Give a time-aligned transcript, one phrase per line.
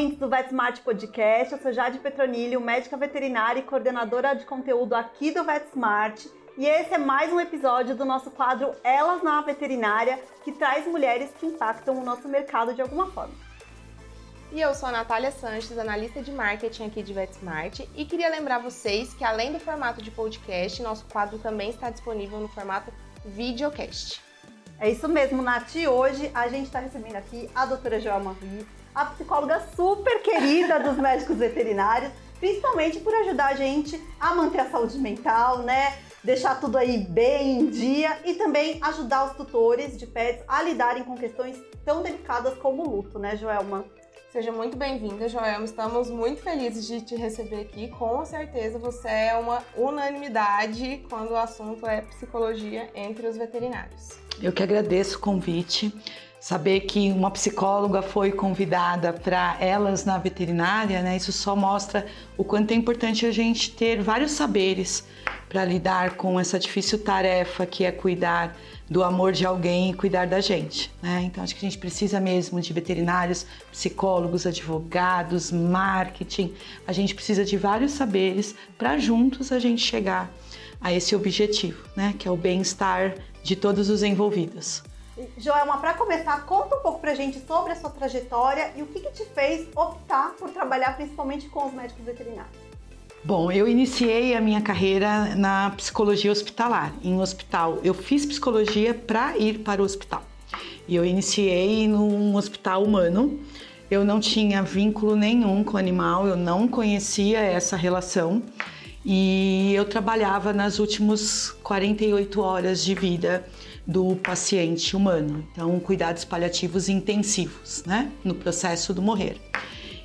[0.00, 1.52] ouvintes do VetSmart Podcast.
[1.52, 6.24] Eu sou Jade Petronilho, médica veterinária e coordenadora de conteúdo aqui do VetSmart.
[6.56, 11.30] E esse é mais um episódio do nosso quadro Elas na Veterinária, que traz mulheres
[11.38, 13.34] que impactam o nosso mercado de alguma forma.
[14.50, 18.58] E eu sou a Natália Sanches, analista de marketing aqui de VetSmart, e queria lembrar
[18.58, 22.90] vocês que além do formato de podcast, nosso quadro também está disponível no formato
[23.26, 24.22] videocast.
[24.78, 25.76] É isso mesmo, Nath.
[25.76, 30.96] Hoje a gente está recebendo aqui a doutora Joelma Ruiz, a psicóloga super querida dos
[30.96, 35.98] médicos veterinários, principalmente por ajudar a gente a manter a saúde mental, né?
[36.22, 41.04] Deixar tudo aí bem em dia e também ajudar os tutores de pets a lidarem
[41.04, 43.84] com questões tão delicadas como o luto, né, Joelma?
[44.32, 45.64] Seja muito bem-vinda, Joelma.
[45.64, 47.88] Estamos muito felizes de te receber aqui.
[47.88, 54.20] Com certeza você é uma unanimidade quando o assunto é psicologia entre os veterinários.
[54.40, 55.92] Eu que agradeço o convite.
[56.40, 61.14] Saber que uma psicóloga foi convidada para elas na veterinária, né?
[61.14, 65.04] Isso só mostra o quanto é importante a gente ter vários saberes
[65.50, 68.56] para lidar com essa difícil tarefa que é cuidar
[68.88, 71.24] do amor de alguém e cuidar da gente, né?
[71.24, 76.54] Então acho que a gente precisa mesmo de veterinários, psicólogos, advogados, marketing.
[76.86, 80.32] A gente precisa de vários saberes para juntos a gente chegar
[80.80, 82.14] a esse objetivo, né?
[82.18, 84.82] Que é o bem-estar de todos os envolvidos.
[85.36, 89.00] Joelma, para começar, conta um pouco pra gente sobre a sua trajetória e o que,
[89.00, 92.70] que te fez optar por trabalhar principalmente com os médicos veterinários.
[93.22, 97.78] Bom, eu iniciei a minha carreira na psicologia hospitalar, em hospital.
[97.84, 100.22] Eu fiz psicologia para ir para o hospital.
[100.88, 103.38] E eu iniciei num hospital humano.
[103.90, 108.42] Eu não tinha vínculo nenhum com o animal, eu não conhecia essa relação.
[109.04, 113.44] E eu trabalhava nas últimas 48 horas de vida
[113.90, 115.44] do paciente humano.
[115.52, 118.12] Então, cuidados paliativos intensivos, né?
[118.22, 119.36] No processo do morrer.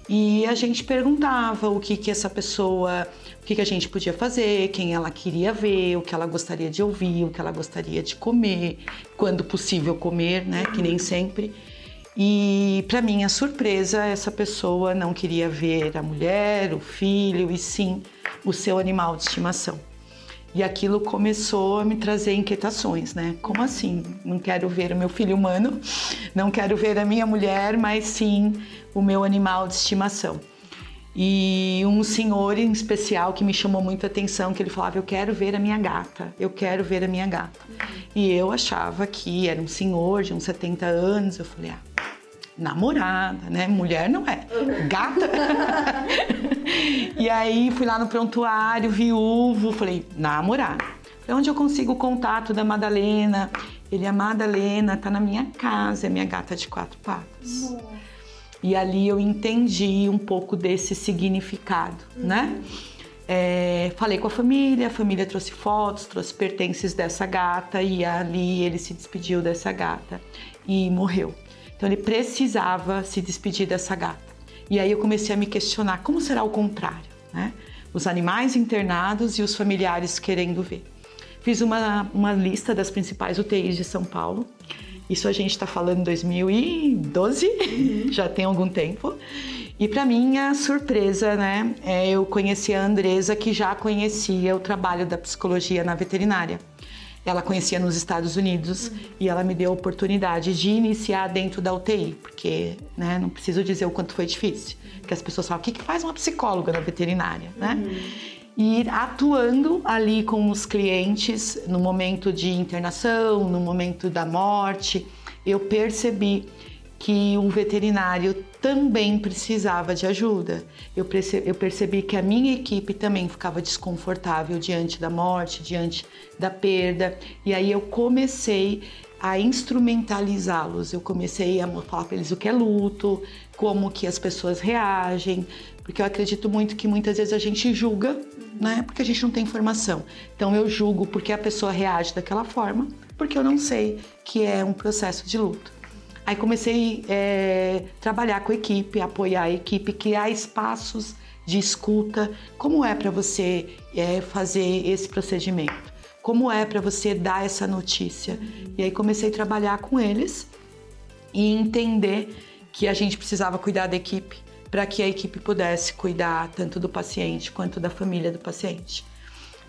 [0.09, 3.07] E a gente perguntava o que que essa pessoa,
[3.41, 6.69] o que que a gente podia fazer, quem ela queria ver, o que ela gostaria
[6.69, 8.79] de ouvir, o que ela gostaria de comer,
[9.17, 10.63] quando possível comer, né?
[10.73, 11.53] Que nem sempre.
[12.17, 18.01] E para minha surpresa, essa pessoa não queria ver a mulher, o filho e sim
[18.43, 19.79] o seu animal de estimação.
[20.55, 23.35] E aquilo começou a me trazer inquietações, né?
[23.41, 24.03] Como assim?
[24.23, 25.81] Não quero ver o meu filho humano,
[26.33, 28.53] não quero ver a minha mulher, mas sim
[28.93, 30.39] o meu animal de estimação.
[31.13, 35.03] E um senhor em especial que me chamou muito a atenção, que ele falava: Eu
[35.03, 37.59] quero ver a minha gata, eu quero ver a minha gata.
[38.16, 41.37] E eu achava que era um senhor de uns 70 anos.
[41.37, 41.79] Eu falei: Ah,
[42.57, 43.67] namorada, né?
[43.67, 44.47] Mulher não é,
[44.88, 45.29] gata.
[47.17, 50.83] e aí fui lá no prontuário, viúvo, falei, namorada.
[51.21, 53.49] Falei, onde eu consigo o contato da Madalena?
[53.91, 57.61] Ele, a Madalena tá na minha casa, é minha gata de quatro patas.
[57.61, 57.95] Nossa.
[58.63, 62.25] E ali eu entendi um pouco desse significado, uhum.
[62.25, 62.61] né?
[63.27, 68.63] É, falei com a família, a família trouxe fotos, trouxe pertences dessa gata e ali
[68.63, 70.22] ele se despediu dessa gata
[70.67, 71.33] e morreu.
[71.75, 74.19] Então ele precisava se despedir dessa gata.
[74.69, 77.53] E aí eu comecei a me questionar como será o contrário, né?
[77.93, 80.83] Os animais internados e os familiares querendo ver.
[81.41, 84.45] Fiz uma, uma lista das principais UTIs de São Paulo.
[85.09, 88.07] Isso a gente está falando em 2012, uhum.
[88.11, 89.13] já tem algum tempo.
[89.79, 95.05] E para minha surpresa, né, é, eu conheci a Andresa, que já conhecia o trabalho
[95.05, 96.59] da psicologia na veterinária
[97.25, 98.97] ela conhecia nos Estados Unidos uhum.
[99.19, 103.63] e ela me deu a oportunidade de iniciar dentro da UTI, porque né, não preciso
[103.63, 104.77] dizer o quanto foi difícil.
[105.07, 107.83] Que as pessoas falam, o que, que faz uma psicóloga na veterinária, né?
[108.57, 115.05] E atuando ali com os clientes no momento de internação, no momento da morte,
[115.45, 116.45] eu percebi
[117.05, 120.63] que o veterinário também precisava de ajuda.
[120.97, 126.03] Eu percebi, eu percebi que a minha equipe também ficava desconfortável diante da morte, diante
[126.40, 127.16] da perda,
[127.46, 128.81] e aí eu comecei
[129.22, 130.93] a instrumentalizá-los.
[130.93, 133.22] Eu comecei a falar para eles o que é luto,
[133.55, 135.46] como que as pessoas reagem,
[135.84, 138.19] porque eu acredito muito que muitas vezes a gente julga,
[138.59, 138.81] né?
[138.81, 140.03] Porque a gente não tem informação.
[140.35, 144.66] Então eu julgo porque a pessoa reage daquela forma, porque eu não sei que é
[144.66, 145.74] um processo de luto.
[146.25, 151.13] Aí comecei a é, trabalhar com a equipe, apoiar a equipe, criar espaços
[151.45, 152.31] de escuta.
[152.57, 155.93] Como é para você é, fazer esse procedimento?
[156.23, 158.39] Como é para você dar essa notícia?
[158.75, 160.47] E aí comecei a trabalhar com eles
[161.31, 162.35] e entender
[162.71, 164.37] que a gente precisava cuidar da equipe
[164.71, 169.05] para que a equipe pudesse cuidar tanto do paciente quanto da família do paciente.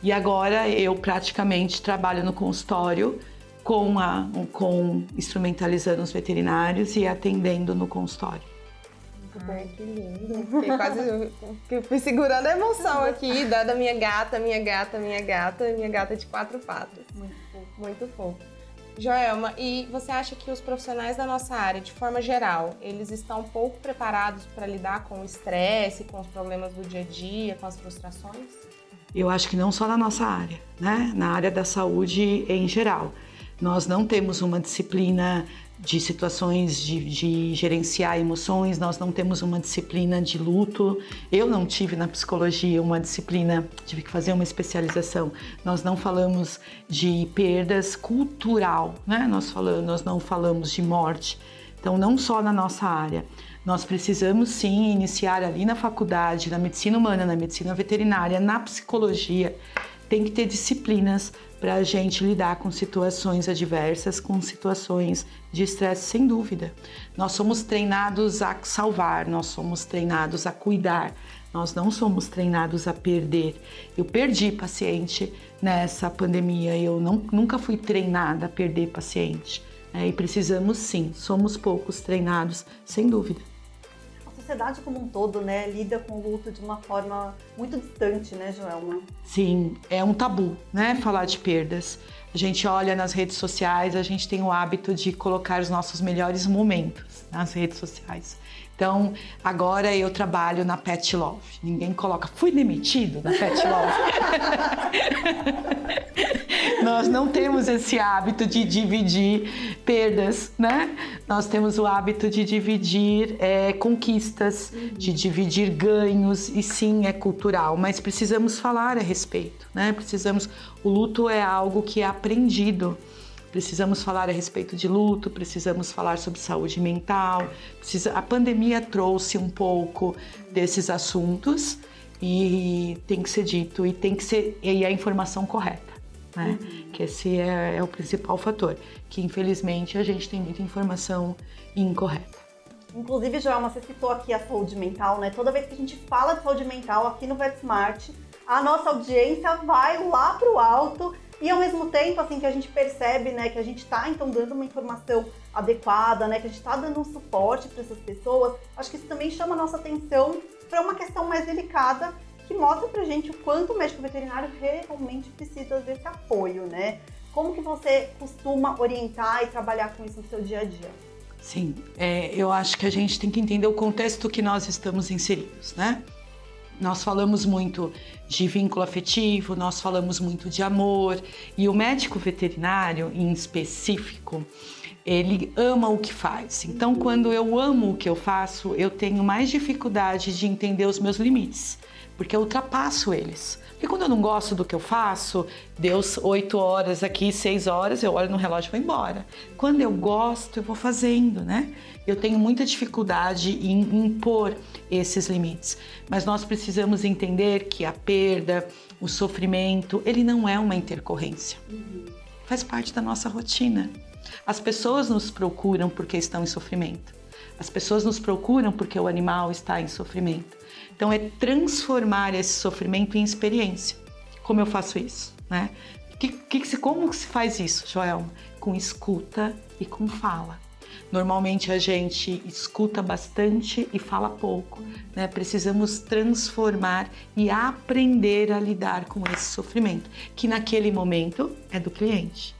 [0.02, 3.18] E agora eu praticamente trabalho no consultório
[3.66, 8.40] com, a, com instrumentalizando os veterinários e atendendo no consultório.
[9.48, 10.46] Ai, que lindo.
[10.46, 11.82] Fiquei quase.
[11.82, 16.14] fui segurando a emoção aqui, da, da minha gata, minha gata, minha gata, minha gata
[16.14, 17.04] de quatro patas.
[17.12, 17.66] Muito fofo.
[17.76, 18.38] Muito fofo.
[18.96, 23.42] Joelma, e você acha que os profissionais da nossa área, de forma geral, eles estão
[23.42, 27.66] pouco preparados para lidar com o estresse, com os problemas do dia a dia, com
[27.66, 28.46] as frustrações?
[29.12, 31.12] Eu acho que não só na nossa área, né?
[31.16, 33.12] Na área da saúde em geral.
[33.60, 35.46] Nós não temos uma disciplina
[35.78, 40.98] de situações de, de, gerenciar emoções, nós não temos uma disciplina de luto.
[41.30, 45.32] Eu não tive na psicologia uma disciplina, tive que fazer uma especialização.
[45.64, 49.26] Nós não falamos de perdas cultural, né?
[49.28, 51.38] Nós, falamos, nós não falamos de morte.
[51.80, 53.24] Então, não só na nossa área.
[53.64, 59.56] Nós precisamos sim iniciar ali na faculdade, na medicina humana, na medicina veterinária, na psicologia,
[60.08, 66.02] tem que ter disciplinas para a gente lidar com situações adversas, com situações de estresse,
[66.02, 66.72] sem dúvida.
[67.16, 71.14] Nós somos treinados a salvar, nós somos treinados a cuidar,
[71.52, 73.60] nós não somos treinados a perder.
[73.96, 79.62] Eu perdi paciente nessa pandemia, eu não, nunca fui treinada a perder paciente.
[79.92, 80.08] Né?
[80.08, 83.55] E precisamos sim, somos poucos treinados, sem dúvida
[84.46, 88.52] sociedade como um todo, né, lida com o luto de uma forma muito distante, né,
[88.52, 89.00] Joelma?
[89.24, 91.98] Sim, é um tabu, né, falar de perdas.
[92.32, 96.00] A gente olha nas redes sociais, a gente tem o hábito de colocar os nossos
[96.00, 98.38] melhores momentos nas redes sociais.
[98.76, 101.40] Então, agora eu trabalho na Pet Love.
[101.62, 103.92] Ninguém coloca, fui demitido da Pet Love.
[106.84, 110.94] Nós não temos esse hábito de dividir perdas, né?
[111.26, 117.78] Nós temos o hábito de dividir é, conquistas, de dividir ganhos, e sim, é cultural,
[117.78, 119.92] mas precisamos falar a respeito, né?
[119.94, 120.50] Precisamos.
[120.84, 122.96] O luto é algo que é aprendido.
[123.50, 127.48] Precisamos falar a respeito de luto, precisamos falar sobre saúde mental.
[127.78, 128.12] Precisa...
[128.12, 130.14] A pandemia trouxe um pouco
[130.50, 131.78] desses assuntos
[132.20, 135.92] e tem que ser dito e tem que ser e a informação correta,
[136.34, 136.58] né?
[136.60, 136.90] Uhum.
[136.92, 138.76] Que esse é, é o principal fator.
[139.08, 141.36] Que infelizmente a gente tem muita informação
[141.74, 142.46] incorreta.
[142.94, 145.30] Inclusive, Joelma, você citou aqui a saúde mental, né?
[145.30, 148.08] Toda vez que a gente fala de saúde mental aqui no VetSmart,
[148.46, 152.68] a nossa audiência vai lá pro alto e ao mesmo tempo, assim, que a gente
[152.68, 156.58] percebe, né, que a gente está então dando uma informação adequada, né, que a gente
[156.58, 160.40] está dando um suporte para essas pessoas, acho que isso também chama a nossa atenção
[160.70, 162.12] para uma questão mais delicada
[162.46, 167.00] que mostra pra gente o quanto o médico veterinário realmente precisa desse apoio, né?
[167.32, 170.90] Como que você costuma orientar e trabalhar com isso no seu dia a dia?
[171.42, 175.10] Sim, é, eu acho que a gente tem que entender o contexto que nós estamos
[175.10, 176.02] inseridos, né?
[176.80, 177.92] Nós falamos muito
[178.28, 181.20] de vínculo afetivo, nós falamos muito de amor,
[181.56, 184.44] e o médico veterinário, em específico,
[185.04, 186.64] ele ama o que faz.
[186.64, 190.98] Então, quando eu amo o que eu faço, eu tenho mais dificuldade de entender os
[190.98, 191.78] meus limites,
[192.16, 193.58] porque eu ultrapasso eles.
[193.76, 195.46] Porque quando eu não gosto do que eu faço,
[195.78, 199.26] Deus, oito horas aqui, seis horas, eu olho no relógio e vou embora.
[199.54, 201.74] Quando eu gosto, eu vou fazendo, né?
[202.06, 204.56] Eu tenho muita dificuldade em impor
[204.90, 205.76] esses limites.
[206.08, 208.66] Mas nós precisamos entender que a perda,
[208.98, 211.58] o sofrimento, ele não é uma intercorrência.
[212.46, 213.90] Faz parte da nossa rotina.
[214.46, 217.14] As pessoas nos procuram porque estão em sofrimento.
[217.58, 220.55] As pessoas nos procuram porque o animal está em sofrimento.
[220.96, 223.98] Então é transformar esse sofrimento em experiência.
[224.42, 225.70] Como eu faço isso, né?
[226.18, 228.24] Que, que, como se faz isso, Joel?
[228.58, 230.58] Com escuta e com fala.
[231.12, 234.82] Normalmente a gente escuta bastante e fala pouco,
[235.14, 235.28] né?
[235.28, 242.56] Precisamos transformar e aprender a lidar com esse sofrimento, que naquele momento é do cliente,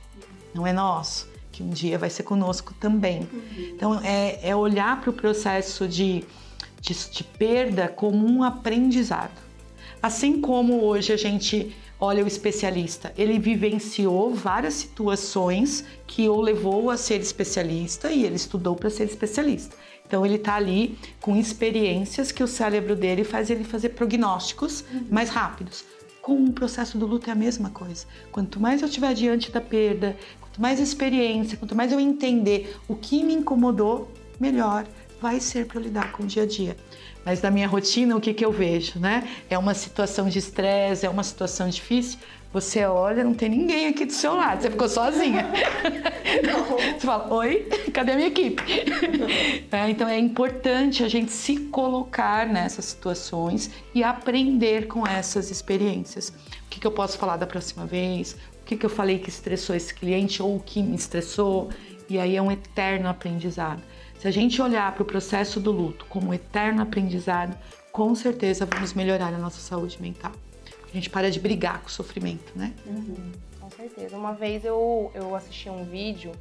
[0.55, 3.27] não é nosso, que um dia vai ser conosco também.
[3.75, 6.23] Então é, é olhar para o processo de
[6.87, 9.43] de, de perda como um aprendizado.
[10.01, 16.91] Assim como hoje a gente olha o especialista, ele vivenciou várias situações que o levou
[16.91, 19.75] a ser especialista e ele estudou para ser especialista.
[20.07, 25.07] Então ele está ali com experiências que o cérebro dele faz ele fazer prognósticos uhum.
[25.11, 25.85] mais rápidos.
[26.23, 28.07] Com o processo do luto é a mesma coisa.
[28.31, 32.95] Quanto mais eu estiver diante da perda, quanto mais experiência, quanto mais eu entender o
[32.95, 34.87] que me incomodou, melhor
[35.27, 36.77] vai ser para eu lidar com o dia a dia.
[37.25, 39.29] Mas na minha rotina, o que, que eu vejo, né?
[39.51, 42.21] É uma situação de estresse, é uma situação difícil.
[42.53, 45.45] Você olha, não tem ninguém aqui do seu lado, você ficou sozinha.
[46.97, 48.63] Você fala, oi, cadê a minha equipe?
[49.71, 56.29] É, então é importante a gente se colocar nessas situações e aprender com essas experiências.
[56.29, 58.37] O que, que eu posso falar da próxima vez?
[58.61, 61.71] O que, que eu falei que estressou esse cliente ou o que me estressou?
[62.09, 63.83] E aí é um eterno aprendizado.
[64.19, 67.57] Se a gente olhar para o processo do luto como um eterno aprendizado,
[67.93, 70.33] com certeza vamos melhorar a nossa saúde mental.
[70.89, 72.73] A gente para de brigar com o sofrimento, né?
[72.87, 74.17] Uhum, com certeza.
[74.17, 76.33] Uma vez eu, eu assisti um vídeo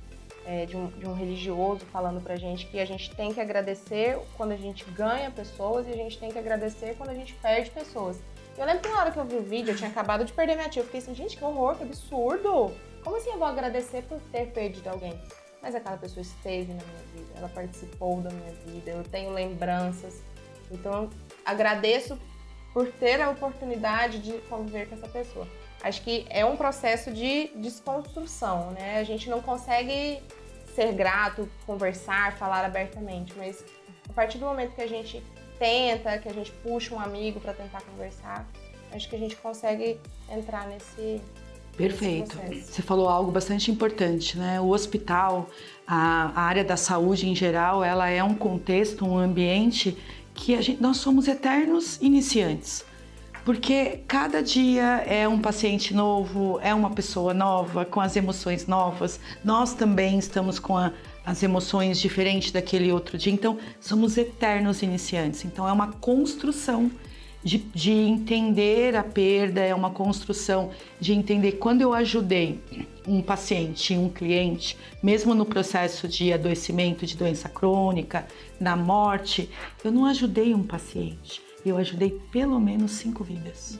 [0.45, 4.17] é, de, um, de um religioso falando pra gente que a gente tem que agradecer
[4.37, 7.71] quando a gente ganha pessoas e a gente tem que agradecer quando a gente perde
[7.71, 8.19] pessoas.
[8.57, 10.55] Eu lembro que na hora que eu vi o vídeo, eu tinha acabado de perder
[10.55, 10.81] minha tia.
[10.81, 12.71] Eu fiquei assim, gente, que horror, que absurdo!
[13.03, 15.19] Como assim eu vou agradecer por ter perdido alguém?
[15.65, 20.21] Mas aquela pessoa esteve na minha vida, ela participou da minha vida, eu tenho lembranças.
[20.69, 21.09] Então,
[21.43, 22.19] agradeço
[22.71, 25.47] por ter a oportunidade de conviver com essa pessoa.
[25.81, 28.99] Acho que é um processo de desconstrução, né?
[28.99, 30.21] A gente não consegue
[30.75, 33.65] ser grato, conversar, falar abertamente, mas
[34.07, 35.23] a partir do momento que a gente
[35.57, 38.47] tenta, que a gente puxa um amigo para tentar conversar,
[38.91, 41.19] acho que a gente consegue entrar nesse
[41.77, 42.37] Perfeito.
[42.63, 44.61] Você falou algo bastante importante, né?
[44.61, 45.49] O hospital,
[45.85, 49.97] a, a, área da saúde em geral, ela é um contexto, um ambiente
[50.33, 52.85] que gente, nós somos eternos iniciantes.
[53.43, 59.19] Porque cada dia é um paciente novo, é uma pessoa nova, com as emoções novas.
[59.43, 63.31] Nós também estamos com a, as emoções diferentes daquele outro dia.
[63.31, 65.45] Então, somos eternos iniciantes.
[65.45, 66.89] Então, é uma construção
[67.45, 72.59] de, de entender a perda, é uma construção de entender quando eu ajudei
[73.07, 78.27] um paciente, um cliente, mesmo no processo de adoecimento, de doença crônica,
[78.59, 79.47] na morte,
[79.83, 83.79] eu não ajudei um paciente, eu ajudei pelo menos cinco vidas.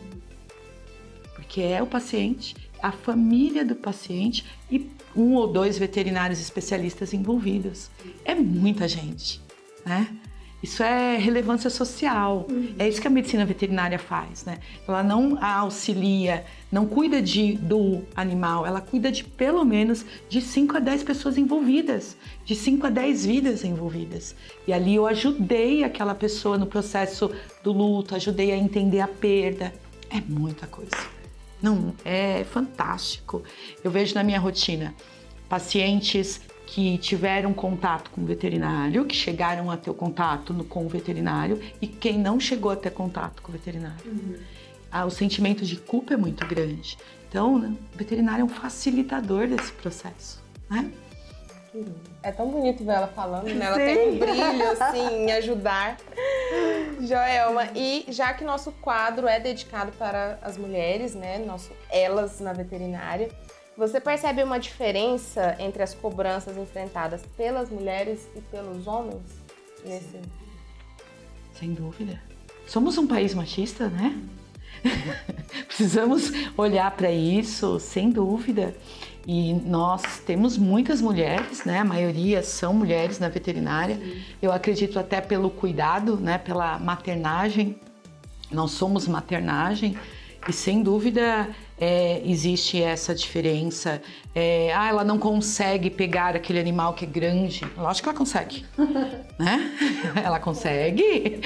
[1.34, 7.90] Porque é o paciente, a família do paciente e um ou dois veterinários especialistas envolvidos.
[8.24, 9.42] É muita gente,
[9.84, 10.16] né?
[10.66, 12.48] Isso é relevância social.
[12.50, 12.74] Uhum.
[12.80, 14.58] É isso que a medicina veterinária faz, né?
[14.88, 20.78] Ela não auxilia, não cuida de, do animal, ela cuida de pelo menos de 5
[20.78, 24.36] a 10 pessoas envolvidas, de 5 a 10 vidas envolvidas.
[24.66, 27.30] E ali eu ajudei aquela pessoa no processo
[27.64, 29.72] do luto, ajudei a entender a perda.
[30.10, 30.98] É muita coisa.
[31.62, 33.44] Não, é fantástico.
[33.84, 34.96] Eu vejo na minha rotina
[35.48, 40.86] pacientes que tiveram contato com o veterinário, que chegaram a ter o contato no, com
[40.86, 44.06] o veterinário e quem não chegou a ter contato com o veterinário.
[44.06, 44.36] Uhum.
[44.92, 46.98] Ah, o sentimento de culpa é muito grande.
[47.28, 50.92] Então, né, o veterinário é um facilitador desse processo, né?
[52.24, 53.66] É tão bonito ver ela falando, né?
[53.66, 53.84] Ela Sim.
[53.84, 55.98] tem um brilho, assim, em ajudar.
[57.02, 61.40] Joelma, e já que nosso quadro é dedicado para as mulheres, né?
[61.40, 63.30] Nosso Elas na Veterinária,
[63.78, 69.22] você percebe uma diferença entre as cobranças enfrentadas pelas mulheres e pelos homens
[69.86, 70.20] nesse?
[71.54, 72.22] Sem dúvida.
[72.66, 74.18] Somos um país machista, né?
[75.68, 78.76] Precisamos olhar para isso, sem dúvida.
[79.28, 81.80] E nós temos muitas mulheres, né?
[81.80, 83.96] A maioria são mulheres na veterinária.
[83.96, 84.22] Sim.
[84.42, 86.38] Eu acredito até pelo cuidado, né?
[86.38, 87.80] Pela maternagem.
[88.52, 89.98] Nós somos maternagem
[90.48, 91.50] e sem dúvida
[91.80, 94.02] é, existe essa diferença.
[94.34, 97.66] É, ah, ela não consegue pegar aquele animal que é grande.
[97.78, 98.66] Lógico que ela consegue,
[99.40, 99.72] né?
[100.24, 101.42] Ela consegue.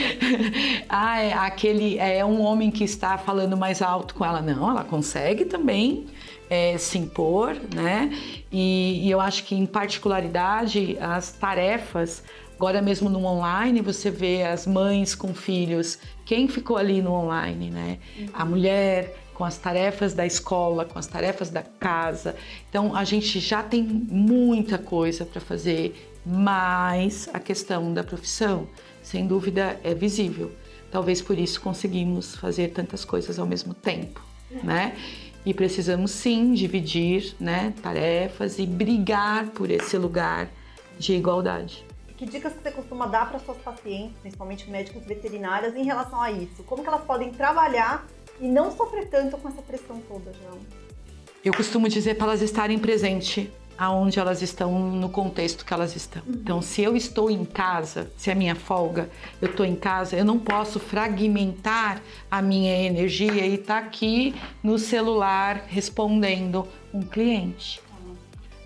[0.88, 4.40] ah, é, aquele é um homem que está falando mais alto com ela.
[4.40, 6.06] Não, ela consegue também.
[6.50, 8.10] É, se impor, né?
[8.52, 12.22] E, e eu acho que, em particularidade, as tarefas
[12.56, 17.70] Agora mesmo no online você vê as mães com filhos, quem ficou ali no online,
[17.70, 17.98] né?
[18.32, 22.36] A mulher, com as tarefas da escola, com as tarefas da casa.
[22.70, 28.68] Então a gente já tem muita coisa para fazer, mas a questão da profissão,
[29.02, 30.52] sem dúvida, é visível.
[30.90, 34.22] Talvez por isso conseguimos fazer tantas coisas ao mesmo tempo,
[34.62, 34.96] né?
[35.44, 40.48] E precisamos sim dividir, né, tarefas e brigar por esse lugar
[40.98, 41.84] de igualdade.
[42.16, 46.30] Que dicas que você costuma dar para suas pacientes, principalmente médicos veterinários, em relação a
[46.30, 46.62] isso?
[46.62, 48.06] Como que elas podem trabalhar
[48.40, 50.58] e não sofrer tanto com essa pressão toda, João?
[51.44, 56.22] Eu costumo dizer para elas estarem presentes aonde elas estão, no contexto que elas estão.
[56.26, 56.34] Uhum.
[56.34, 59.10] Então, se eu estou em casa, se é minha folga,
[59.42, 64.34] eu estou em casa, eu não posso fragmentar a minha energia e estar tá aqui
[64.62, 67.82] no celular respondendo um cliente.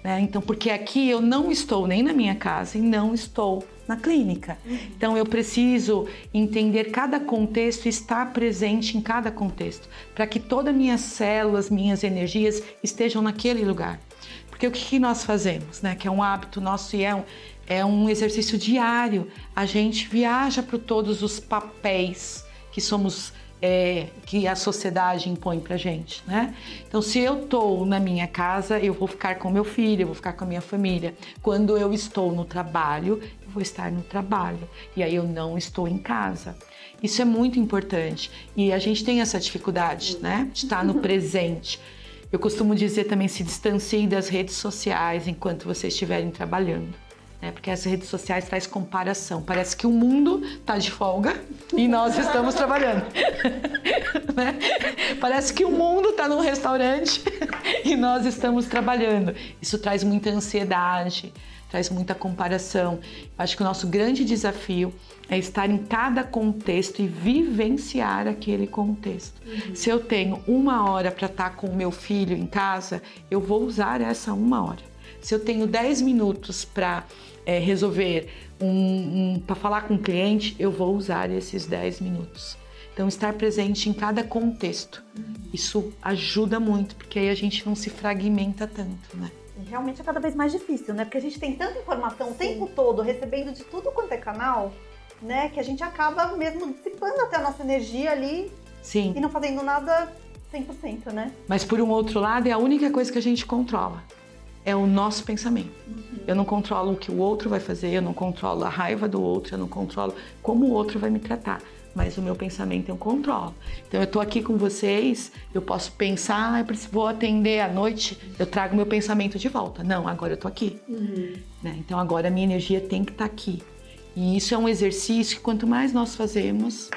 [0.08, 0.22] Né?
[0.22, 4.56] Então, porque aqui eu não estou nem na minha casa e não estou na clínica.
[4.64, 4.78] Uhum.
[4.96, 10.72] Então, eu preciso entender cada contexto e estar presente em cada contexto, para que todas
[10.72, 14.00] as minhas células, minhas energias estejam naquele lugar.
[14.48, 15.94] Porque o que nós fazemos, né?
[15.94, 17.22] Que é um hábito nosso e é um,
[17.66, 19.30] é um exercício diário.
[19.54, 25.76] A gente viaja para todos os papéis que somos é, que a sociedade impõe pra
[25.76, 26.54] gente, né?
[26.86, 30.14] Então, se eu estou na minha casa, eu vou ficar com meu filho, eu vou
[30.14, 31.14] ficar com a minha família.
[31.42, 34.68] Quando eu estou no trabalho, eu vou estar no trabalho.
[34.96, 36.56] E aí eu não estou em casa.
[37.02, 38.30] Isso é muito importante.
[38.56, 40.48] E a gente tem essa dificuldade, né?
[40.52, 41.80] De estar no presente.
[42.30, 47.07] Eu costumo dizer também se distancie das redes sociais enquanto vocês estiverem trabalhando
[47.40, 47.52] né?
[47.52, 49.42] Porque as redes sociais traz comparação.
[49.42, 51.40] Parece que o mundo está de folga
[51.76, 53.04] e nós estamos trabalhando.
[54.34, 54.58] né?
[55.20, 57.22] Parece que o mundo está num restaurante
[57.84, 59.34] e nós estamos trabalhando.
[59.62, 61.32] Isso traz muita ansiedade,
[61.70, 62.98] traz muita comparação.
[63.38, 64.92] Acho que o nosso grande desafio
[65.30, 69.40] é estar em cada contexto e vivenciar aquele contexto.
[69.46, 69.74] Uhum.
[69.74, 73.62] Se eu tenho uma hora para estar com o meu filho em casa, eu vou
[73.62, 74.87] usar essa uma hora.
[75.20, 77.04] Se eu tenho 10 minutos para
[77.44, 78.28] é, resolver
[78.60, 82.56] um, um para falar com o cliente, eu vou usar esses 10 minutos.
[82.92, 85.04] Então, estar presente em cada contexto,
[85.54, 89.30] isso ajuda muito, porque aí a gente não se fragmenta tanto, né?
[89.68, 91.04] Realmente é cada vez mais difícil, né?
[91.04, 92.32] Porque a gente tem tanta informação Sim.
[92.32, 94.72] o tempo todo, recebendo de tudo quanto é canal,
[95.22, 95.48] né?
[95.48, 98.50] Que a gente acaba mesmo dissipando até a nossa energia ali
[98.82, 99.14] Sim.
[99.16, 100.12] e não fazendo nada
[100.52, 101.32] 100%, né?
[101.46, 104.02] Mas por um outro lado, é a única coisa que a gente controla
[104.68, 105.70] é o nosso pensamento.
[105.86, 106.18] Uhum.
[106.26, 109.22] Eu não controlo o que o outro vai fazer, eu não controlo a raiva do
[109.22, 111.62] outro, eu não controlo como o outro vai me tratar.
[111.94, 113.54] Mas o meu pensamento eu controlo.
[113.88, 118.18] Então eu estou aqui com vocês, eu posso pensar, ah, eu vou atender à noite,
[118.38, 119.82] eu trago meu pensamento de volta.
[119.82, 120.78] Não, agora eu estou aqui.
[120.86, 121.32] Uhum.
[121.62, 121.76] Né?
[121.78, 123.62] Então agora a minha energia tem que estar tá aqui.
[124.14, 126.90] E isso é um exercício que quanto mais nós fazemos,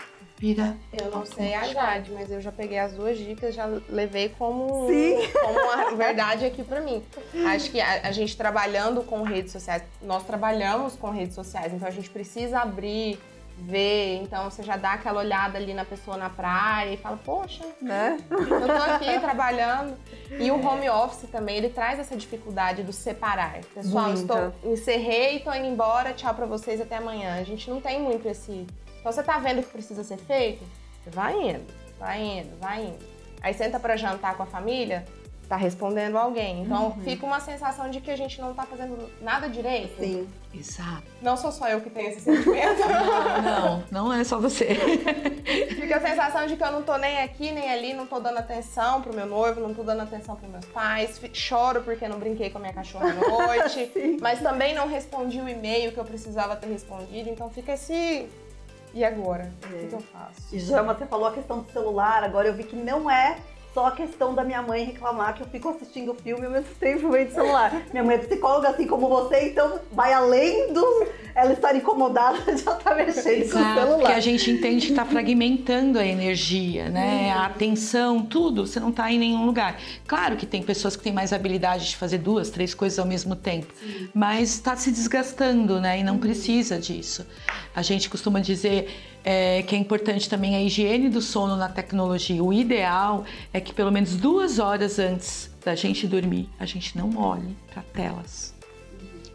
[0.92, 4.88] Eu não sei a Jade, mas eu já peguei as duas dicas, já levei como,
[4.88, 5.18] Sim.
[5.40, 7.04] como uma verdade aqui para mim.
[7.46, 11.88] Acho que a, a, gente trabalhando com redes sociais, nós trabalhamos com redes sociais, então
[11.88, 13.20] a gente precisa abrir,
[13.60, 17.64] ver, então você já dá aquela olhada ali na pessoa na praia e fala, poxa,
[17.80, 18.18] né?
[18.32, 19.96] Eu tô aqui trabalhando.
[20.40, 23.60] E o home office também, ele traz essa dificuldade do separar.
[23.76, 27.36] Pessoal, estou encerrei, tô indo embora, tchau para vocês até amanhã.
[27.36, 28.66] A gente não tem muito esse
[29.02, 30.64] então você tá vendo o que precisa ser feito?
[31.08, 31.66] Vai indo,
[32.00, 33.04] vai indo, vai indo.
[33.42, 35.04] Aí senta para jantar com a família,
[35.52, 36.62] tá respondendo alguém.
[36.62, 37.02] Então uhum.
[37.02, 40.00] fica uma sensação de que a gente não tá fazendo nada direito.
[40.00, 40.30] Sim.
[40.54, 41.04] Exato.
[41.22, 42.80] Não sou só eu que tenho esse sentimento.
[43.44, 44.76] não, não, não é só você.
[45.76, 48.38] Fica a sensação de que eu não tô nem aqui, nem ali, não tô dando
[48.38, 51.20] atenção pro meu noivo, não tô dando atenção pros meus pais.
[51.34, 53.92] Choro porque não brinquei com a minha cachorra à noite.
[54.22, 57.30] mas também não respondi o e-mail que eu precisava ter respondido.
[57.30, 58.30] Então fica esse
[58.94, 59.52] e agora?
[59.64, 59.68] É.
[59.68, 60.56] O que, que, eu faço?
[60.56, 63.38] E já você falou a questão do celular, agora eu vi que não é
[63.74, 66.74] só a questão da minha mãe reclamar que eu fico assistindo o filme ao mesmo
[66.76, 67.72] tempo meio do celular.
[67.92, 72.52] minha mãe é psicóloga assim como você, então vai além do ela estar incomodada de
[72.52, 73.98] estar tá mexendo Exato, com o celular.
[74.00, 77.32] Porque a gente entende que está fragmentando a energia, né?
[77.32, 79.80] A atenção, tudo, você não está em nenhum lugar.
[80.06, 83.36] Claro que tem pessoas que têm mais habilidade de fazer duas, três coisas ao mesmo
[83.36, 84.10] tempo, Sim.
[84.14, 86.00] mas está se desgastando, né?
[86.00, 87.26] E não precisa disso.
[87.74, 88.90] A gente costuma dizer
[89.24, 92.44] é, que é importante também a higiene do sono na tecnologia.
[92.44, 97.18] O ideal é que pelo menos duas horas antes da gente dormir, a gente não
[97.18, 98.54] olhe para telas.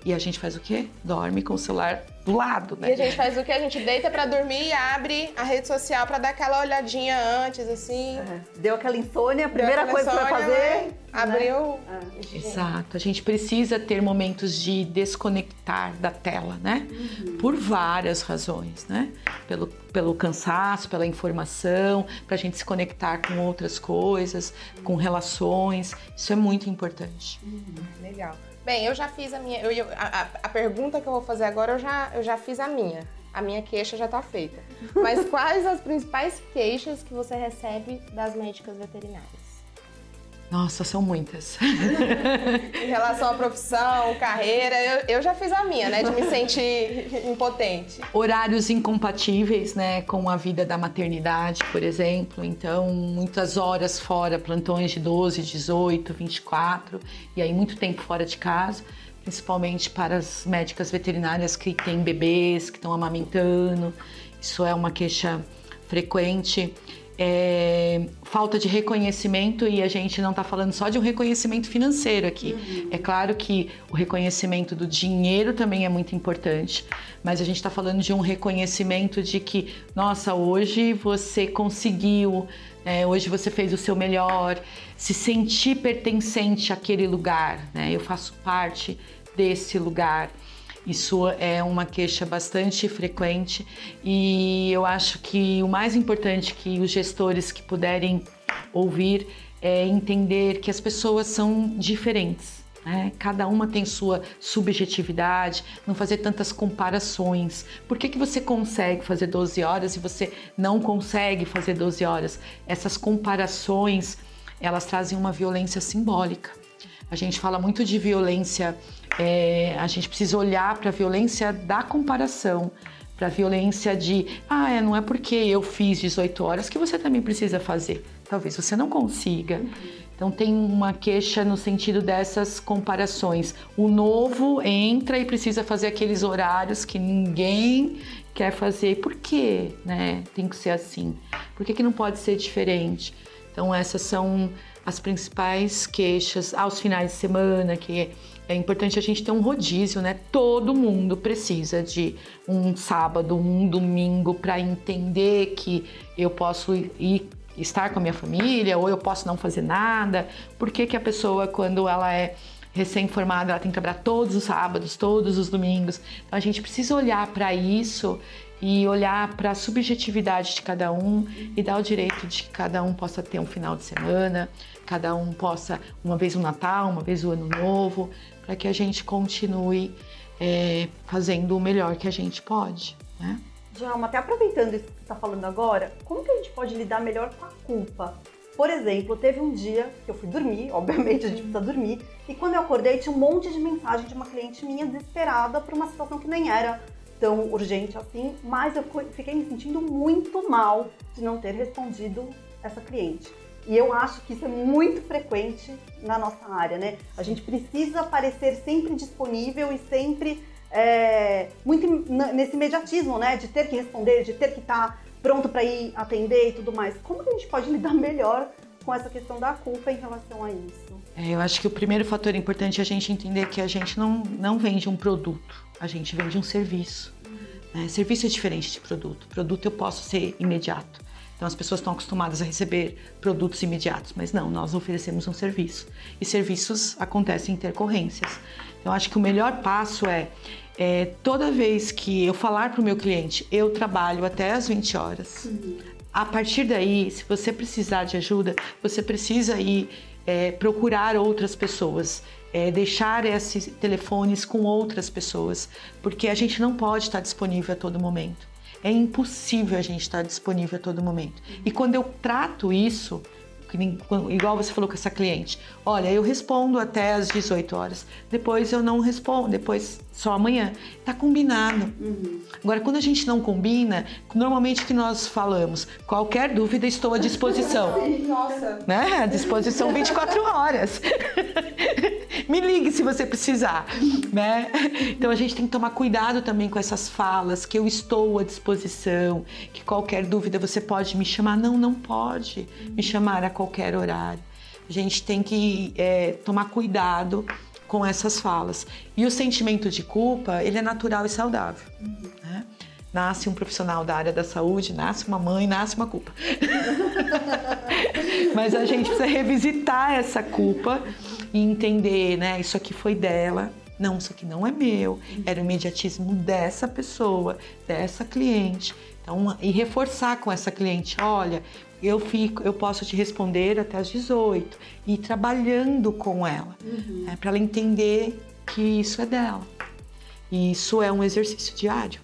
[0.04, 0.88] E a gente faz o quê?
[1.02, 2.90] Dorme com o celular do lado, né?
[2.90, 3.52] E a gente faz o quê?
[3.52, 7.68] A gente deita para dormir e abre a rede social para dar aquela olhadinha antes,
[7.68, 8.18] assim.
[8.18, 8.40] É.
[8.58, 10.50] Deu aquela insônia, a primeira coisa que vai fazer.
[10.50, 10.92] Né?
[11.12, 11.78] Abriu.
[11.88, 12.36] É.
[12.36, 12.96] Exato.
[12.96, 16.88] A gente precisa ter momentos de desconectar da tela, né?
[16.90, 17.38] Uhum.
[17.38, 19.12] Por várias razões, né?
[19.46, 25.94] Pelo, pelo cansaço, pela informação, para a gente se conectar com outras coisas, com relações.
[26.16, 27.38] Isso é muito importante.
[27.44, 27.62] Uhum.
[28.02, 28.36] Legal.
[28.66, 29.60] Bem, eu já fiz a minha.
[29.60, 32.58] Eu, eu, a, a, pergunta que eu vou fazer agora, eu já, eu já fiz
[32.58, 33.06] a minha.
[33.32, 34.58] A minha queixa já está feita.
[34.94, 39.46] Mas quais as principais queixas que você recebe das médicas veterinárias?
[40.50, 41.58] Nossa, são muitas.
[41.60, 46.04] em relação à profissão, carreira, eu, eu, já fiz a minha, né?
[46.04, 48.00] De me sentir impotente.
[48.12, 50.02] Horários incompatíveis, né?
[50.02, 52.44] Com a vida da maternidade, por exemplo.
[52.44, 57.00] Então, muitas horas fora, plantões de 12, 18, 24.
[57.36, 58.84] E aí, muito tempo fora de casa.
[59.26, 63.92] Principalmente para as médicas veterinárias que têm bebês, que estão amamentando.
[64.40, 65.44] Isso é uma queixa
[65.88, 66.72] frequente
[67.18, 72.26] é, falta de reconhecimento e a gente não está falando só de um reconhecimento financeiro
[72.26, 72.52] aqui.
[72.52, 72.88] Uhum.
[72.90, 76.84] É claro que o reconhecimento do dinheiro também é muito importante,
[77.24, 82.46] mas a gente está falando de um reconhecimento de que, nossa, hoje você conseguiu,
[82.86, 83.04] né?
[83.04, 84.62] hoje você fez o seu melhor,
[84.96, 87.90] se sentir pertencente àquele lugar, né?
[87.90, 88.96] Eu faço parte
[89.36, 90.30] desse lugar.
[90.86, 93.66] Isso é uma queixa bastante frequente
[94.04, 98.22] e eu acho que o mais importante que os gestores que puderem
[98.72, 99.26] ouvir
[99.60, 102.65] é entender que as pessoas são diferentes.
[102.86, 103.10] Né?
[103.18, 107.66] Cada uma tem sua subjetividade, não fazer tantas comparações.
[107.88, 112.38] Por que, que você consegue fazer 12 horas e você não consegue fazer 12 horas?
[112.64, 114.16] Essas comparações,
[114.60, 116.52] elas trazem uma violência simbólica.
[117.10, 118.76] A gente fala muito de violência,
[119.18, 122.70] é, a gente precisa olhar para a violência da comparação,
[123.16, 126.96] para a violência de, ah, é, não é porque eu fiz 18 horas que você
[127.00, 128.06] também precisa fazer.
[128.28, 129.60] Talvez você não consiga.
[130.16, 133.54] Então tem uma queixa no sentido dessas comparações.
[133.76, 137.98] O novo entra e precisa fazer aqueles horários que ninguém
[138.32, 138.96] quer fazer.
[138.96, 139.72] Por quê?
[139.84, 140.24] Né?
[140.34, 141.14] Tem que ser assim.
[141.54, 143.12] Por que, que não pode ser diferente?
[143.52, 144.50] Então essas são
[144.86, 148.10] as principais queixas aos finais de semana, que
[148.48, 150.20] é importante a gente ter um rodízio, né?
[150.30, 152.14] Todo mundo precisa de
[152.46, 155.84] um sábado, um domingo para entender que
[156.16, 160.28] eu posso ir estar com a minha família, ou eu posso não fazer nada.
[160.58, 162.34] Por que, que a pessoa, quando ela é
[162.72, 166.00] recém-formada, ela tem que trabalhar todos os sábados, todos os domingos?
[166.26, 168.20] Então a gente precisa olhar para isso
[168.60, 172.82] e olhar para a subjetividade de cada um e dar o direito de que cada
[172.82, 174.48] um possa ter um final de semana,
[174.86, 178.10] cada um possa, uma vez o Natal, uma vez o Ano Novo,
[178.44, 179.94] para que a gente continue
[180.40, 182.96] é, fazendo o melhor que a gente pode.
[183.18, 183.38] Né?
[183.76, 187.00] Djalma, até aproveitando isso que você está falando agora, como que a gente pode lidar
[187.00, 188.14] melhor com a culpa?
[188.56, 192.34] Por exemplo, teve um dia que eu fui dormir, obviamente a gente precisa dormir, e
[192.34, 195.88] quando eu acordei tinha um monte de mensagem de uma cliente minha desesperada por uma
[195.88, 196.80] situação que nem era
[197.20, 202.28] tão urgente assim, mas eu fiquei me sentindo muito mal de não ter respondido
[202.62, 203.32] essa cliente.
[203.66, 206.98] E eu acho que isso é muito frequente na nossa área, né?
[207.16, 213.36] A gente precisa parecer sempre disponível e sempre é, muito nesse imediatismo, né?
[213.36, 216.72] De ter que responder, de ter que estar tá pronto para ir atender e tudo
[216.72, 216.94] mais.
[217.02, 218.48] Como que a gente pode lidar melhor
[218.84, 220.96] com essa questão da culpa em relação a isso?
[221.16, 223.98] É, eu acho que o primeiro fator importante é a gente entender que a gente
[223.98, 227.14] não, não vende um produto, a gente vende um serviço.
[227.74, 227.88] Né?
[227.88, 229.26] Serviço é diferente de produto.
[229.28, 231.05] Produto eu posso ser imediato.
[231.36, 235.86] Então as pessoas estão acostumadas a receber produtos imediatos, mas não, nós oferecemos um serviço.
[236.20, 238.40] E serviços acontecem em intercorrências.
[238.80, 240.28] Então acho que o melhor passo é
[240.78, 244.96] é, toda vez que eu falar para o meu cliente, eu trabalho até as 20
[244.96, 245.46] horas.
[245.46, 245.78] Uhum.
[246.12, 249.88] A partir daí, se você precisar de ajuda, você precisa ir
[250.26, 252.22] é, procurar outras pessoas,
[252.52, 255.68] é, deixar esses telefones com outras pessoas,
[256.02, 258.46] porque a gente não pode estar disponível a todo momento.
[258.82, 261.42] É impossível a gente estar disponível a todo momento.
[261.64, 263.22] E quando eu trato isso,
[264.30, 268.82] igual você falou com essa cliente, olha, eu respondo até às 18 horas, depois eu
[268.82, 270.72] não respondo, depois só amanhã.
[271.04, 271.92] Tá combinado.
[272.00, 272.40] Uhum.
[272.62, 277.18] Agora, quando a gente não combina, normalmente o que nós falamos, qualquer dúvida estou à
[277.18, 277.92] disposição.
[278.26, 278.78] Nossa.
[278.86, 279.18] Né?
[279.18, 281.00] À disposição 24 horas.
[282.48, 283.86] Me ligue se você precisar,
[284.32, 284.70] né?
[285.10, 288.44] Então a gente tem que tomar cuidado também com essas falas, que eu estou à
[288.44, 291.56] disposição, que qualquer dúvida você pode me chamar.
[291.56, 294.40] Não, não pode me chamar a qualquer horário.
[294.88, 297.44] A gente tem que é, tomar cuidado
[297.88, 298.86] com essas falas.
[299.16, 301.84] E o sentimento de culpa, ele é natural e saudável.
[302.44, 302.64] Né?
[303.12, 306.32] Nasce um profissional da área da saúde, nasce uma mãe, nasce uma culpa.
[308.54, 311.02] Mas a gente precisa revisitar essa culpa
[311.56, 312.60] e entender, né?
[312.60, 317.56] Isso aqui foi dela, não, isso aqui não é meu, era o imediatismo dessa pessoa,
[317.88, 318.94] dessa cliente.
[319.22, 321.62] Então, e reforçar com essa cliente, olha,
[322.02, 327.24] eu fico, eu posso te responder até às 18 e trabalhando com ela, uhum.
[327.24, 329.66] né, para ela entender que isso é dela.
[330.52, 332.20] E isso é um exercício diário,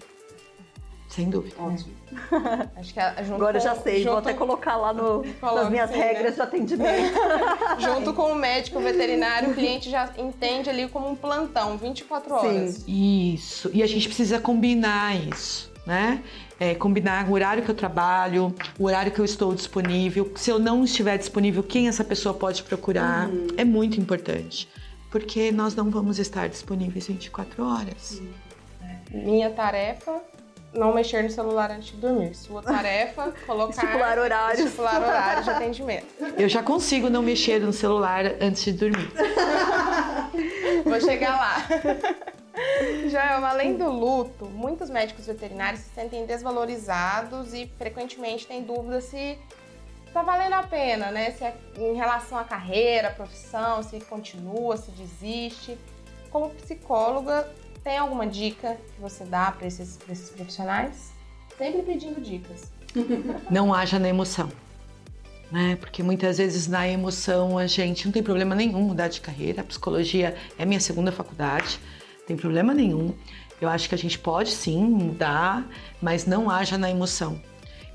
[1.13, 1.55] sem dúvida.
[1.59, 1.93] Ótimo.
[2.75, 4.09] Acho que junto Agora eu já sei, junto...
[4.09, 6.31] vou até colocar lá no, nas minhas sim, regras né?
[6.31, 7.19] de atendimento.
[7.77, 12.73] junto com o médico veterinário, o cliente já entende ali como um plantão, 24 horas.
[12.75, 13.33] Sim.
[13.33, 13.69] Isso.
[13.73, 16.23] E a gente precisa combinar isso, né?
[16.59, 20.31] é, combinar o horário que eu trabalho, o horário que eu estou disponível.
[20.35, 23.27] Se eu não estiver disponível, quem essa pessoa pode procurar.
[23.27, 23.47] Uhum.
[23.57, 24.69] É muito importante,
[25.11, 28.19] porque nós não vamos estar disponíveis 24 horas.
[28.19, 29.25] Uhum.
[29.25, 30.21] Minha tarefa
[30.73, 32.35] não mexer no celular antes de dormir.
[32.35, 33.71] Sua tarefa, colocar...
[33.71, 34.59] Estipular horários.
[34.59, 36.07] Estipular horários de atendimento.
[36.37, 39.11] Eu já consigo não mexer no celular antes de dormir.
[40.83, 41.67] Vou chegar lá.
[43.09, 49.37] Já além do luto, muitos médicos veterinários se sentem desvalorizados e frequentemente têm dúvidas se
[50.07, 51.31] está valendo a pena, né?
[51.31, 55.77] Se é em relação à carreira, à profissão, se continua, se desiste.
[56.29, 57.47] Como psicóloga,
[57.83, 61.11] Tem alguma dica que você dá para esses, esses profissionais?
[61.57, 62.71] Sempre pedindo dicas.
[63.51, 64.49] Não haja na emoção.
[65.51, 65.75] Né?
[65.75, 69.61] Porque muitas vezes na emoção a gente não tem problema nenhum mudar de carreira.
[69.61, 71.79] A psicologia é minha segunda faculdade,
[72.21, 73.13] não tem problema nenhum.
[73.61, 75.67] Eu acho que a gente pode sim mudar,
[76.01, 77.39] mas não haja na emoção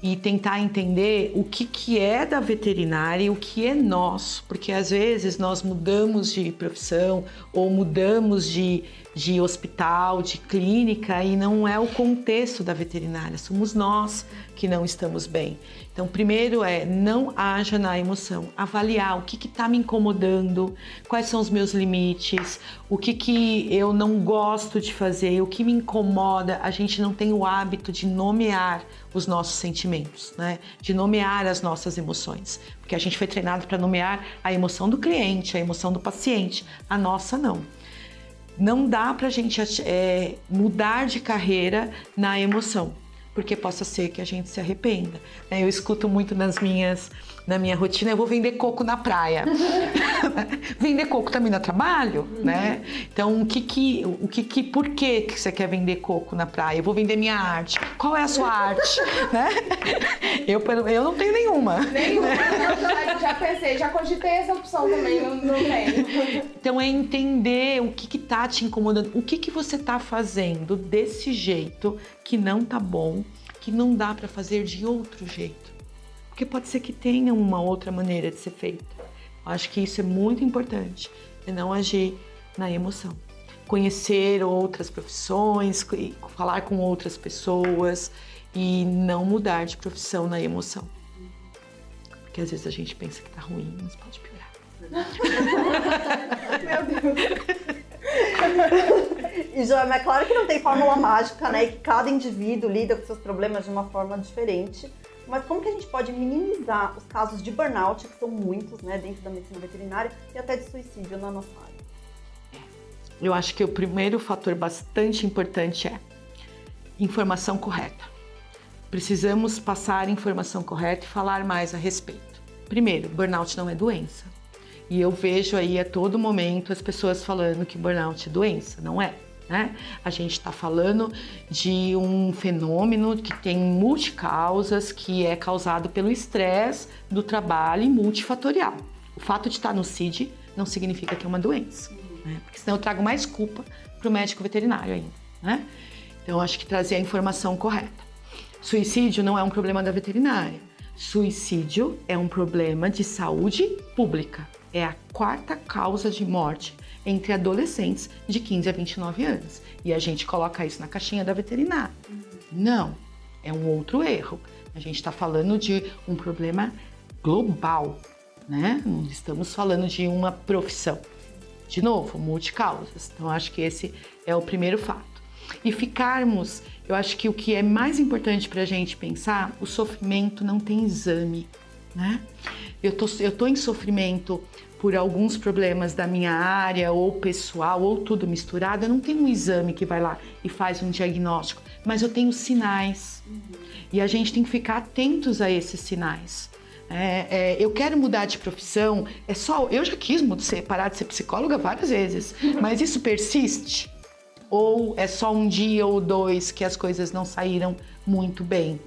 [0.02, 4.70] e tentar entender o que, que é da veterinária e o que é nosso, porque
[4.70, 8.84] às vezes nós mudamos de profissão ou mudamos de,
[9.14, 14.84] de hospital, de clínica e não é o contexto da veterinária, somos nós que não
[14.84, 15.58] estamos bem.
[15.98, 20.72] Então, primeiro é não haja na emoção, avaliar o que está me incomodando,
[21.08, 25.64] quais são os meus limites, o que, que eu não gosto de fazer, o que
[25.64, 26.60] me incomoda.
[26.62, 30.60] A gente não tem o hábito de nomear os nossos sentimentos, né?
[30.80, 34.98] de nomear as nossas emoções, porque a gente foi treinado para nomear a emoção do
[34.98, 37.60] cliente, a emoção do paciente, a nossa não
[38.56, 42.92] não dá para a gente é, mudar de carreira na emoção,
[43.38, 45.20] porque possa ser que a gente se arrependa.
[45.48, 45.62] Né?
[45.62, 47.08] Eu escuto muito nas minhas
[47.48, 49.46] na minha rotina, eu vou vender coco na praia.
[50.78, 52.44] vender coco também dá trabalho, uhum.
[52.44, 52.82] né?
[53.10, 56.44] Então, o que que, o que que, por que que você quer vender coco na
[56.44, 56.76] praia?
[56.76, 57.80] Eu vou vender minha arte.
[57.96, 59.00] Qual é a sua arte?
[59.32, 59.48] né?
[60.46, 61.80] Eu, eu não tenho nenhuma.
[61.86, 62.28] Nenhuma.
[62.36, 66.44] Já, já pensei, já cogitei essa opção também, não, não tenho.
[66.60, 70.76] Então, é entender o que que tá te incomodando, o que que você tá fazendo
[70.76, 73.24] desse jeito que não tá bom,
[73.58, 75.67] que não dá para fazer de outro jeito.
[76.38, 78.84] Porque pode ser que tenha uma outra maneira de ser feita.
[79.44, 81.10] Acho que isso é muito importante,
[81.44, 82.16] é não agir
[82.56, 83.10] na emoção.
[83.66, 85.84] Conhecer outras profissões,
[86.36, 88.12] falar com outras pessoas
[88.54, 90.88] e não mudar de profissão na emoção.
[92.22, 94.52] Porque às vezes a gente pensa que tá ruim, mas pode piorar.
[98.54, 99.08] Meu Deus.
[99.54, 101.64] E Joana, é claro que não tem fórmula mágica, né?
[101.64, 104.88] E que cada indivíduo lida com seus problemas de uma forma diferente.
[105.28, 108.96] Mas como que a gente pode minimizar os casos de burnout, que são muitos, né,
[108.96, 111.78] dentro da medicina veterinária, e até de suicídio na nossa área?
[113.20, 116.00] Eu acho que o primeiro fator bastante importante é
[116.98, 118.04] informação correta.
[118.90, 122.40] Precisamos passar informação correta e falar mais a respeito.
[122.66, 124.24] Primeiro, burnout não é doença.
[124.88, 129.02] E eu vejo aí a todo momento as pessoas falando que burnout é doença, não
[129.02, 129.14] é.
[129.48, 129.74] Né?
[130.04, 131.12] A gente está falando
[131.50, 138.76] de um fenômeno que tem multicausas, que é causado pelo estresse do trabalho e multifatorial.
[139.16, 141.90] O fato de estar no CID não significa que é uma doença,
[142.24, 142.40] né?
[142.44, 143.64] porque senão eu trago mais culpa
[143.98, 145.12] para o médico veterinário ainda.
[145.42, 145.64] Né?
[146.22, 148.06] Então, acho que trazer a informação correta.
[148.60, 150.60] Suicídio não é um problema da veterinária.
[150.94, 154.46] Suicídio é um problema de saúde pública.
[154.72, 156.76] É a quarta causa de morte
[157.08, 159.62] entre adolescentes de 15 a 29 anos.
[159.84, 161.92] E a gente coloca isso na caixinha da veterinária.
[162.52, 162.94] Não,
[163.42, 164.40] é um outro erro.
[164.74, 166.72] A gente está falando de um problema
[167.22, 167.98] global,
[168.48, 168.82] né?
[168.84, 170.98] Não estamos falando de uma profissão.
[171.68, 173.10] De novo, multicausas.
[173.14, 173.94] Então, acho que esse
[174.26, 175.04] é o primeiro fato.
[175.64, 179.66] E ficarmos, eu acho que o que é mais importante para a gente pensar, o
[179.66, 181.48] sofrimento não tem exame,
[181.94, 182.20] né?
[182.82, 184.42] Eu tô, eu tô em sofrimento
[184.80, 189.28] por alguns problemas da minha área ou pessoal ou tudo misturado, eu não tenho um
[189.28, 193.22] exame que vai lá e faz um diagnóstico, mas eu tenho sinais.
[193.26, 193.40] Uhum.
[193.92, 196.48] E a gente tem que ficar atentos a esses sinais.
[196.90, 199.68] É, é, eu quero mudar de profissão, é só.
[199.70, 203.90] Eu já quis ser, parar de ser psicóloga várias vezes, mas isso persiste?
[204.50, 208.80] Ou é só um dia ou dois que as coisas não saíram muito bem?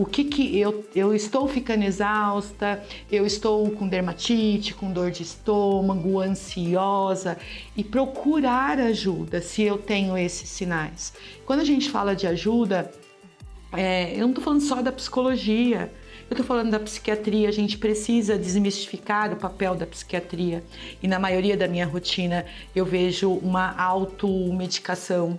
[0.00, 5.22] O que que eu, eu estou ficando exausta, eu estou com dermatite, com dor de
[5.22, 7.36] estômago, ansiosa
[7.76, 11.12] e procurar ajuda se eu tenho esses sinais.
[11.44, 12.90] Quando a gente fala de ajuda,
[13.72, 15.92] é, eu não estou falando só da psicologia,
[16.30, 20.62] eu estou falando da psiquiatria, a gente precisa desmistificar o papel da psiquiatria.
[21.02, 25.36] E na maioria da minha rotina eu vejo uma automedicação.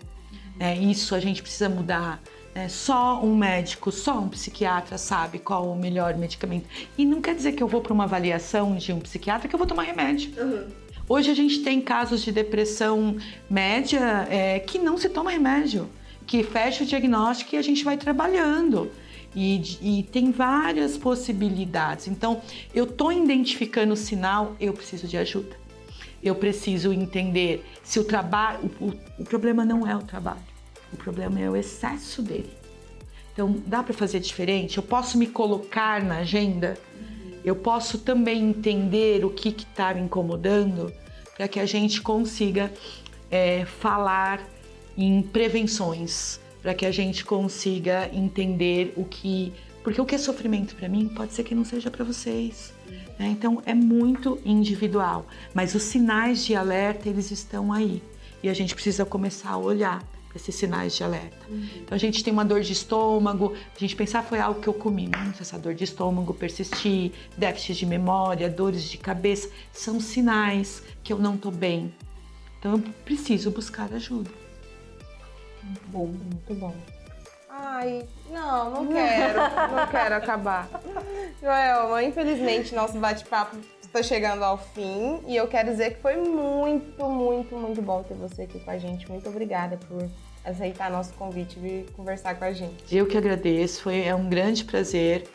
[0.58, 0.78] Né?
[0.78, 2.21] Isso a gente precisa mudar.
[2.53, 6.67] É, só um médico, só um psiquiatra sabe qual o melhor medicamento.
[6.97, 9.57] E não quer dizer que eu vou para uma avaliação de um psiquiatra que eu
[9.57, 10.31] vou tomar remédio.
[10.37, 10.67] Uhum.
[11.07, 13.17] Hoje a gente tem casos de depressão
[13.49, 15.89] média é, que não se toma remédio,
[16.27, 18.91] que fecha o diagnóstico e a gente vai trabalhando.
[19.33, 22.07] E, e tem várias possibilidades.
[22.07, 22.41] Então,
[22.73, 25.55] eu estou identificando o sinal, eu preciso de ajuda.
[26.21, 28.69] Eu preciso entender se o trabalho.
[28.79, 30.50] O, o problema não é o trabalho.
[30.93, 32.51] O problema é o excesso dele.
[33.34, 34.77] Então, dá para fazer diferente?
[34.77, 36.77] Eu posso me colocar na agenda?
[37.43, 40.93] Eu posso também entender o que está me incomodando
[41.36, 42.71] para que a gente consiga
[43.32, 44.45] é, falar
[44.97, 49.54] em prevenções, para que a gente consiga entender o que.
[49.84, 52.71] Porque o que é sofrimento para mim pode ser que não seja para vocês.
[53.17, 53.30] Né?
[53.30, 55.25] Então é muito individual.
[55.54, 58.04] Mas os sinais de alerta, eles estão aí.
[58.43, 60.04] E a gente precisa começar a olhar
[60.38, 61.46] esses sinais de alerta.
[61.50, 61.70] Uhum.
[61.78, 64.67] Então a gente tem uma dor de estômago, a gente pensar ah, foi algo que
[64.67, 70.00] eu comi, não essa dor de estômago persistir, déficit de memória, dores de cabeça, são
[70.00, 71.91] sinais que eu não estou bem.
[72.60, 74.30] Então eu preciso buscar ajuda.
[75.63, 76.76] Muito bom, muito bom.
[77.50, 79.39] Ai, não, não quero,
[79.76, 80.70] não quero acabar.
[81.41, 83.58] Joelma, infelizmente nosso bate-papo
[83.91, 88.13] está chegando ao fim e eu quero dizer que foi muito, muito, muito bom ter
[88.13, 89.10] você aqui com a gente.
[89.10, 90.10] Muito obrigada por
[90.45, 92.95] aceitar nosso convite e conversar com a gente.
[92.95, 95.27] Eu que agradeço, foi, é um grande prazer.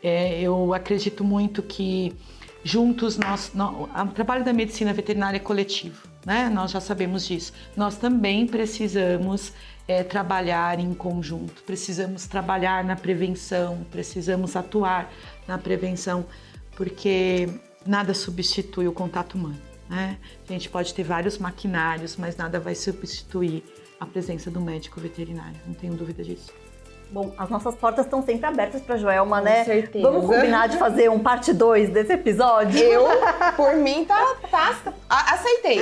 [0.00, 2.16] É, eu acredito muito que
[2.62, 6.48] juntos nós, nós, o trabalho da medicina veterinária é coletivo, né?
[6.48, 7.52] Nós já sabemos disso.
[7.76, 9.52] Nós também precisamos
[9.88, 15.12] é, trabalhar em conjunto, precisamos trabalhar na prevenção, precisamos atuar
[15.48, 16.24] na prevenção,
[16.76, 17.48] porque
[17.86, 19.60] nada substitui o contato humano.
[19.88, 20.18] Né?
[20.48, 23.62] A gente pode ter vários maquinários, mas nada vai substituir
[24.00, 26.52] a presença do médico veterinário, não tenho dúvida disso.
[27.10, 29.64] Bom, as nossas portas estão sempre abertas para Joelma, Com né?
[29.64, 30.10] Certeza.
[30.10, 32.78] Vamos combinar de fazer um parte 2 desse episódio?
[32.78, 33.06] Eu,
[33.56, 34.74] por mim, tá, tá
[35.08, 35.78] aceitei.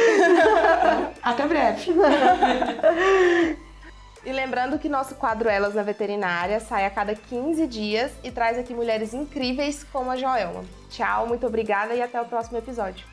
[1.23, 1.93] Até breve.
[4.25, 8.57] E lembrando que nosso quadro Elas na Veterinária sai a cada 15 dias e traz
[8.57, 10.65] aqui mulheres incríveis como a Joelma.
[10.89, 13.12] Tchau, muito obrigada e até o próximo episódio.